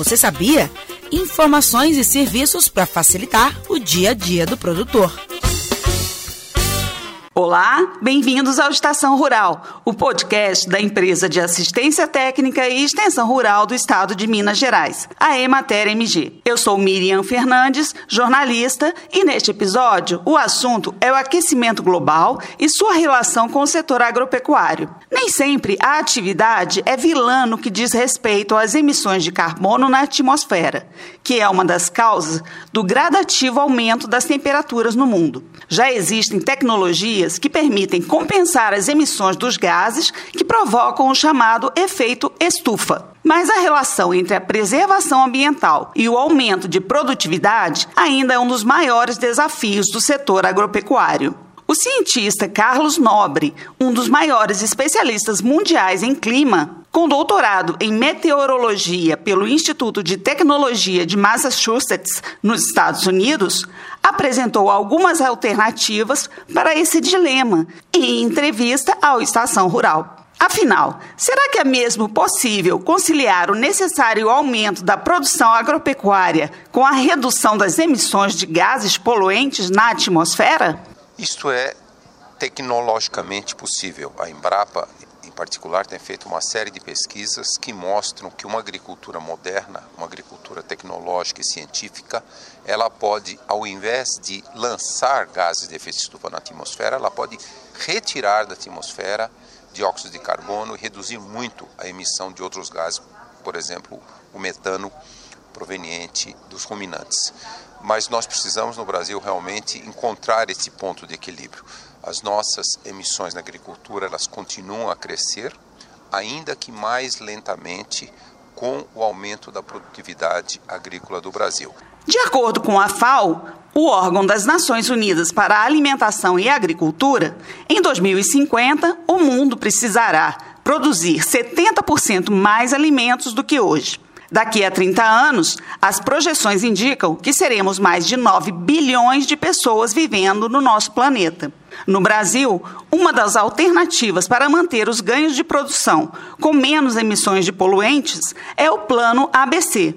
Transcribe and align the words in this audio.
Você 0.00 0.16
sabia? 0.16 0.70
Informações 1.12 1.98
e 1.98 2.02
serviços 2.02 2.70
para 2.70 2.86
facilitar 2.86 3.54
o 3.68 3.78
dia 3.78 4.12
a 4.12 4.14
dia 4.14 4.46
do 4.46 4.56
produtor. 4.56 5.12
Olá, 7.32 7.92
bem-vindos 8.02 8.58
ao 8.58 8.72
Estação 8.72 9.16
Rural, 9.16 9.82
o 9.84 9.94
podcast 9.94 10.68
da 10.68 10.80
empresa 10.80 11.28
de 11.28 11.40
assistência 11.40 12.08
técnica 12.08 12.68
e 12.68 12.82
extensão 12.82 13.28
rural 13.28 13.66
do 13.66 13.72
estado 13.72 14.16
de 14.16 14.26
Minas 14.26 14.58
Gerais, 14.58 15.08
a 15.16 15.38
Emater 15.38 15.86
MG. 15.86 16.40
Eu 16.44 16.58
sou 16.58 16.76
Miriam 16.76 17.22
Fernandes, 17.22 17.94
jornalista, 18.08 18.92
e 19.12 19.22
neste 19.22 19.52
episódio 19.52 20.20
o 20.24 20.36
assunto 20.36 20.92
é 21.00 21.12
o 21.12 21.14
aquecimento 21.14 21.84
global 21.84 22.42
e 22.58 22.68
sua 22.68 22.94
relação 22.94 23.48
com 23.48 23.60
o 23.60 23.66
setor 23.66 24.02
agropecuário. 24.02 24.90
Nem 25.08 25.28
sempre 25.28 25.78
a 25.80 26.00
atividade 26.00 26.82
é 26.84 26.96
vilã 26.96 27.46
no 27.46 27.58
que 27.58 27.70
diz 27.70 27.92
respeito 27.92 28.56
às 28.56 28.74
emissões 28.74 29.22
de 29.22 29.30
carbono 29.30 29.88
na 29.88 30.00
atmosfera, 30.00 30.88
que 31.22 31.38
é 31.38 31.48
uma 31.48 31.64
das 31.64 31.88
causas 31.88 32.42
do 32.72 32.82
gradativo 32.82 33.60
aumento 33.60 34.08
das 34.08 34.24
temperaturas 34.24 34.96
no 34.96 35.06
mundo. 35.06 35.44
Já 35.68 35.92
existem 35.92 36.40
tecnologias 36.40 37.20
tecnologias 37.30 37.38
que 37.38 37.48
permitem 37.48 38.02
compensar 38.02 38.72
as 38.72 38.88
emissões 38.88 39.36
dos 39.36 39.56
gases 39.56 40.10
que 40.32 40.44
provocam 40.44 41.08
o 41.08 41.14
chamado 41.14 41.70
efeito 41.76 42.32
estufa. 42.40 43.10
Mas 43.22 43.50
a 43.50 43.60
relação 43.60 44.14
entre 44.14 44.34
a 44.34 44.40
preservação 44.40 45.24
ambiental 45.24 45.92
e 45.94 46.08
o 46.08 46.16
aumento 46.16 46.66
de 46.66 46.80
produtividade 46.80 47.86
ainda 47.94 48.34
é 48.34 48.38
um 48.38 48.48
dos 48.48 48.64
maiores 48.64 49.18
desafios 49.18 49.86
do 49.92 50.00
setor 50.00 50.46
agropecuário. 50.46 51.34
O 51.68 51.74
cientista 51.74 52.48
Carlos 52.48 52.98
Nobre, 52.98 53.54
um 53.78 53.92
dos 53.92 54.08
maiores 54.08 54.62
especialistas 54.62 55.40
mundiais 55.40 56.02
em 56.02 56.14
clima, 56.14 56.79
com 56.90 57.08
doutorado 57.08 57.76
em 57.80 57.92
meteorologia 57.92 59.16
pelo 59.16 59.46
Instituto 59.46 60.02
de 60.02 60.16
Tecnologia 60.16 61.06
de 61.06 61.16
Massachusetts, 61.16 62.22
nos 62.42 62.66
Estados 62.66 63.06
Unidos, 63.06 63.66
apresentou 64.02 64.70
algumas 64.70 65.20
alternativas 65.20 66.28
para 66.52 66.74
esse 66.74 67.00
dilema 67.00 67.66
em 67.92 68.22
entrevista 68.22 68.96
ao 69.00 69.20
Estação 69.22 69.68
Rural. 69.68 70.16
Afinal, 70.40 70.98
será 71.18 71.50
que 71.50 71.58
é 71.58 71.64
mesmo 71.64 72.08
possível 72.08 72.80
conciliar 72.80 73.50
o 73.50 73.54
necessário 73.54 74.30
aumento 74.30 74.82
da 74.82 74.96
produção 74.96 75.52
agropecuária 75.52 76.50
com 76.72 76.84
a 76.84 76.92
redução 76.92 77.58
das 77.58 77.78
emissões 77.78 78.34
de 78.34 78.46
gases 78.46 78.96
poluentes 78.96 79.68
na 79.68 79.90
atmosfera? 79.90 80.82
Isto 81.18 81.50
é 81.50 81.74
tecnologicamente 82.38 83.54
possível. 83.54 84.10
A 84.18 84.30
Embrapa, 84.30 84.88
em 85.02 85.09
particular, 85.40 85.86
tem 85.86 85.98
feito 85.98 86.28
uma 86.28 86.42
série 86.42 86.70
de 86.70 86.78
pesquisas 86.80 87.56
que 87.56 87.72
mostram 87.72 88.30
que 88.30 88.46
uma 88.46 88.58
agricultura 88.58 89.18
moderna, 89.18 89.82
uma 89.96 90.04
agricultura 90.04 90.62
tecnológica 90.62 91.40
e 91.40 91.44
científica, 91.44 92.22
ela 92.66 92.90
pode, 92.90 93.40
ao 93.48 93.66
invés 93.66 94.20
de 94.20 94.44
lançar 94.54 95.24
gases 95.24 95.66
de 95.66 95.74
efeito 95.74 95.96
estufa 95.96 96.28
na 96.28 96.36
atmosfera, 96.36 96.96
ela 96.96 97.10
pode 97.10 97.38
retirar 97.86 98.44
da 98.44 98.52
atmosfera 98.52 99.30
dióxido 99.72 100.12
de 100.12 100.18
carbono 100.18 100.76
e 100.76 100.78
reduzir 100.78 101.18
muito 101.18 101.66
a 101.78 101.88
emissão 101.88 102.30
de 102.30 102.42
outros 102.42 102.68
gases, 102.68 103.00
por 103.42 103.56
exemplo, 103.56 103.98
o 104.34 104.38
metano 104.38 104.92
proveniente 105.54 106.36
dos 106.50 106.64
ruminantes 106.64 107.32
mas 107.82 108.08
nós 108.08 108.26
precisamos 108.26 108.76
no 108.76 108.84
Brasil 108.84 109.18
realmente 109.18 109.78
encontrar 109.78 110.50
esse 110.50 110.70
ponto 110.70 111.06
de 111.06 111.14
equilíbrio. 111.14 111.64
As 112.10 112.22
nossas 112.22 112.66
emissões 112.84 113.34
na 113.34 113.40
agricultura 113.40 114.06
elas 114.06 114.26
continuam 114.26 114.90
a 114.90 114.96
crescer, 114.96 115.52
ainda 116.10 116.56
que 116.56 116.72
mais 116.72 117.20
lentamente 117.20 118.12
com 118.52 118.84
o 118.96 119.04
aumento 119.04 119.52
da 119.52 119.62
produtividade 119.62 120.60
agrícola 120.66 121.20
do 121.20 121.30
Brasil. 121.30 121.72
De 122.04 122.18
acordo 122.18 122.60
com 122.60 122.80
a 122.80 122.88
FAO, 122.88 123.46
o 123.72 123.86
órgão 123.86 124.26
das 124.26 124.44
Nações 124.44 124.90
Unidas 124.90 125.30
para 125.30 125.58
a 125.58 125.62
Alimentação 125.62 126.36
e 126.36 126.48
Agricultura, 126.48 127.38
em 127.68 127.80
2050 127.80 129.02
o 129.06 129.20
mundo 129.20 129.56
precisará 129.56 130.36
produzir 130.64 131.20
70% 131.20 132.28
mais 132.28 132.74
alimentos 132.74 133.32
do 133.32 133.44
que 133.44 133.60
hoje. 133.60 134.00
Daqui 134.32 134.64
a 134.64 134.70
30 134.72 135.00
anos, 135.00 135.58
as 135.80 136.00
projeções 136.00 136.64
indicam 136.64 137.14
que 137.14 137.32
seremos 137.32 137.78
mais 137.78 138.04
de 138.04 138.16
9 138.16 138.50
bilhões 138.50 139.26
de 139.26 139.36
pessoas 139.36 139.92
vivendo 139.92 140.48
no 140.48 140.60
nosso 140.60 140.90
planeta. 140.90 141.52
No 141.86 142.00
Brasil, 142.00 142.62
uma 142.90 143.12
das 143.12 143.36
alternativas 143.36 144.28
para 144.28 144.48
manter 144.48 144.88
os 144.88 145.00
ganhos 145.00 145.34
de 145.34 145.44
produção 145.44 146.12
com 146.40 146.52
menos 146.52 146.96
emissões 146.96 147.44
de 147.44 147.52
poluentes 147.52 148.34
é 148.56 148.70
o 148.70 148.78
Plano 148.80 149.28
ABC. 149.32 149.94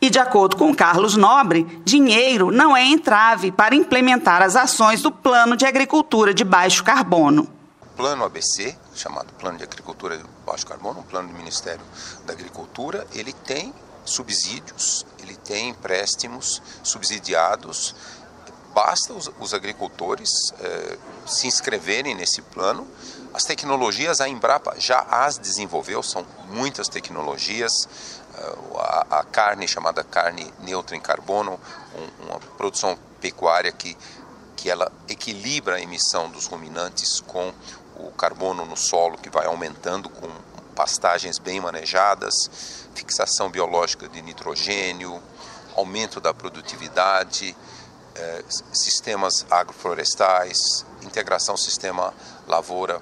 E, 0.00 0.10
de 0.10 0.18
acordo 0.18 0.56
com 0.56 0.74
Carlos 0.74 1.16
Nobre, 1.16 1.64
dinheiro 1.84 2.50
não 2.50 2.76
é 2.76 2.84
entrave 2.84 3.50
para 3.50 3.74
implementar 3.74 4.42
as 4.42 4.56
ações 4.56 5.02
do 5.02 5.10
Plano 5.10 5.56
de 5.56 5.66
Agricultura 5.66 6.32
de 6.32 6.44
Baixo 6.44 6.84
Carbono. 6.84 7.48
Plano 7.96 8.24
ABC, 8.24 8.76
chamado 8.94 9.32
Plano 9.34 9.58
de 9.58 9.64
Agricultura 9.64 10.16
de 10.16 10.24
Baixo 10.46 10.64
Carbono, 10.66 11.00
um 11.00 11.02
plano 11.02 11.28
do 11.28 11.34
Ministério 11.34 11.84
da 12.24 12.32
Agricultura, 12.32 13.04
ele 13.12 13.32
tem 13.32 13.74
subsídios, 14.04 15.04
ele 15.20 15.34
tem 15.36 15.70
empréstimos 15.70 16.62
subsidiados. 16.82 17.96
Basta 18.78 19.12
os, 19.12 19.28
os 19.40 19.52
agricultores 19.52 20.54
eh, 20.60 20.98
se 21.26 21.48
inscreverem 21.48 22.14
nesse 22.14 22.40
plano. 22.40 22.86
As 23.34 23.42
tecnologias, 23.42 24.20
a 24.20 24.28
Embrapa 24.28 24.78
já 24.78 25.00
as 25.00 25.36
desenvolveu, 25.36 26.00
são 26.00 26.24
muitas 26.46 26.88
tecnologias. 26.88 27.72
Uh, 28.38 28.78
a, 28.78 29.06
a, 29.18 29.24
carne 29.24 29.66
chamada 29.66 30.04
carne 30.04 30.48
neutra 30.60 30.94
em 30.94 31.00
carbono, 31.00 31.58
um, 31.92 32.26
uma 32.26 32.38
produção 32.56 32.96
pecuária 33.20 33.72
que, 33.72 33.98
que 34.54 34.70
ela 34.70 34.92
equilibra 35.08 35.74
a 35.74 35.80
emissão 35.80 36.30
dos 36.30 36.46
ruminantes 36.46 37.20
com 37.20 37.52
o 37.96 38.12
carbono 38.12 38.64
no 38.64 38.76
solo 38.76 39.18
que 39.18 39.28
vai 39.28 39.46
aumentando 39.46 40.08
com 40.08 40.28
pastagens 40.76 41.40
bem 41.40 41.60
manejadas, 41.60 42.32
fixação 42.94 43.50
biológica 43.50 44.08
de 44.08 44.22
nitrogênio, 44.22 45.20
aumento 45.74 46.20
da 46.20 46.32
produtividade, 46.32 47.56
eh, 48.18 48.44
sistemas 48.72 49.46
agroflorestais, 49.50 50.84
integração 51.02 51.56
sistema 51.56 52.12
lavoura 52.46 53.00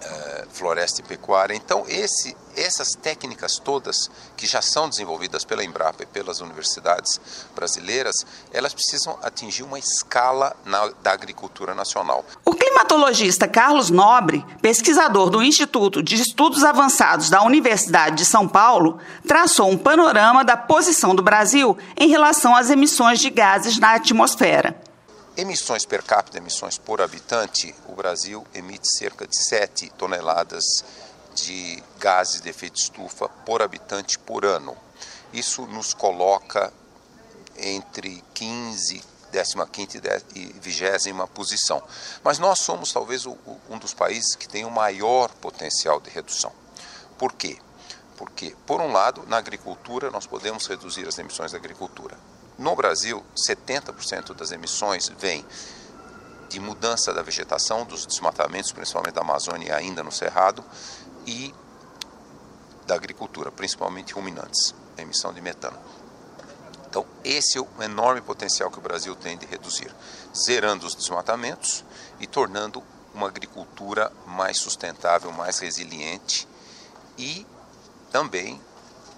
eh, 0.00 0.46
floresta 0.52 1.00
e 1.00 1.04
pecuária. 1.04 1.54
Então, 1.54 1.84
esse, 1.88 2.36
essas 2.56 2.94
técnicas 2.94 3.58
todas 3.58 4.10
que 4.36 4.46
já 4.46 4.60
são 4.60 4.88
desenvolvidas 4.88 5.44
pela 5.44 5.64
Embrapa 5.64 6.02
e 6.02 6.06
pelas 6.06 6.40
universidades 6.40 7.18
brasileiras, 7.54 8.14
elas 8.52 8.74
precisam 8.74 9.18
atingir 9.22 9.62
uma 9.62 9.78
escala 9.78 10.54
na, 10.64 10.88
da 11.02 11.12
agricultura 11.12 11.74
nacional. 11.74 12.24
O 12.44 12.54
climatologista 12.74 13.46
Carlos 13.46 13.88
Nobre, 13.88 14.44
pesquisador 14.60 15.30
do 15.30 15.40
Instituto 15.40 16.02
de 16.02 16.16
Estudos 16.16 16.64
Avançados 16.64 17.30
da 17.30 17.40
Universidade 17.42 18.16
de 18.16 18.24
São 18.24 18.48
Paulo, 18.48 18.98
traçou 19.26 19.70
um 19.70 19.78
panorama 19.78 20.44
da 20.44 20.56
posição 20.56 21.14
do 21.14 21.22
Brasil 21.22 21.78
em 21.96 22.08
relação 22.08 22.54
às 22.54 22.70
emissões 22.70 23.20
de 23.20 23.30
gases 23.30 23.78
na 23.78 23.94
atmosfera. 23.94 24.76
Emissões 25.36 25.86
per 25.86 26.02
capita, 26.02 26.38
emissões 26.38 26.76
por 26.76 27.00
habitante, 27.00 27.72
o 27.88 27.94
Brasil 27.94 28.44
emite 28.52 28.88
cerca 28.90 29.24
de 29.24 29.36
7 29.36 29.92
toneladas 29.96 30.64
de 31.36 31.80
gases 32.00 32.40
de 32.40 32.48
efeito 32.48 32.80
estufa 32.80 33.28
por 33.46 33.62
habitante 33.62 34.18
por 34.18 34.44
ano. 34.44 34.76
Isso 35.32 35.62
nos 35.66 35.94
coloca 35.94 36.72
entre 37.56 38.22
15, 38.34 39.00
15 39.42 40.00
e 40.34 40.54
20 40.60 41.12
posição. 41.34 41.82
Mas 42.22 42.38
nós 42.38 42.60
somos 42.60 42.92
talvez 42.92 43.26
um 43.26 43.78
dos 43.78 43.94
países 43.94 44.34
que 44.34 44.48
tem 44.48 44.64
o 44.64 44.70
maior 44.70 45.30
potencial 45.34 46.00
de 46.00 46.10
redução. 46.10 46.52
Por 47.18 47.32
quê? 47.32 47.58
Porque, 48.16 48.54
por 48.66 48.80
um 48.80 48.92
lado, 48.92 49.24
na 49.26 49.36
agricultura 49.36 50.10
nós 50.10 50.26
podemos 50.26 50.66
reduzir 50.66 51.06
as 51.08 51.18
emissões 51.18 51.52
da 51.52 51.58
agricultura. 51.58 52.16
No 52.56 52.76
Brasil, 52.76 53.24
70% 53.48 54.34
das 54.34 54.52
emissões 54.52 55.08
vêm 55.18 55.44
de 56.48 56.60
mudança 56.60 57.12
da 57.12 57.22
vegetação, 57.22 57.84
dos 57.84 58.06
desmatamentos, 58.06 58.70
principalmente 58.70 59.14
da 59.14 59.22
Amazônia 59.22 59.68
e 59.68 59.72
ainda 59.72 60.04
no 60.04 60.12
Cerrado, 60.12 60.64
e 61.26 61.52
da 62.86 62.94
agricultura, 62.94 63.50
principalmente 63.50 64.14
ruminantes, 64.14 64.74
a 64.96 65.02
emissão 65.02 65.32
de 65.32 65.40
metano. 65.40 65.76
Então, 66.94 67.04
esse 67.24 67.58
é 67.58 67.60
o 67.60 67.66
enorme 67.82 68.20
potencial 68.20 68.70
que 68.70 68.78
o 68.78 68.80
Brasil 68.80 69.16
tem 69.16 69.36
de 69.36 69.44
reduzir, 69.46 69.92
zerando 70.32 70.86
os 70.86 70.94
desmatamentos 70.94 71.84
e 72.20 72.26
tornando 72.28 72.80
uma 73.12 73.26
agricultura 73.26 74.12
mais 74.24 74.58
sustentável, 74.58 75.32
mais 75.32 75.58
resiliente 75.58 76.46
e 77.18 77.44
também 78.12 78.60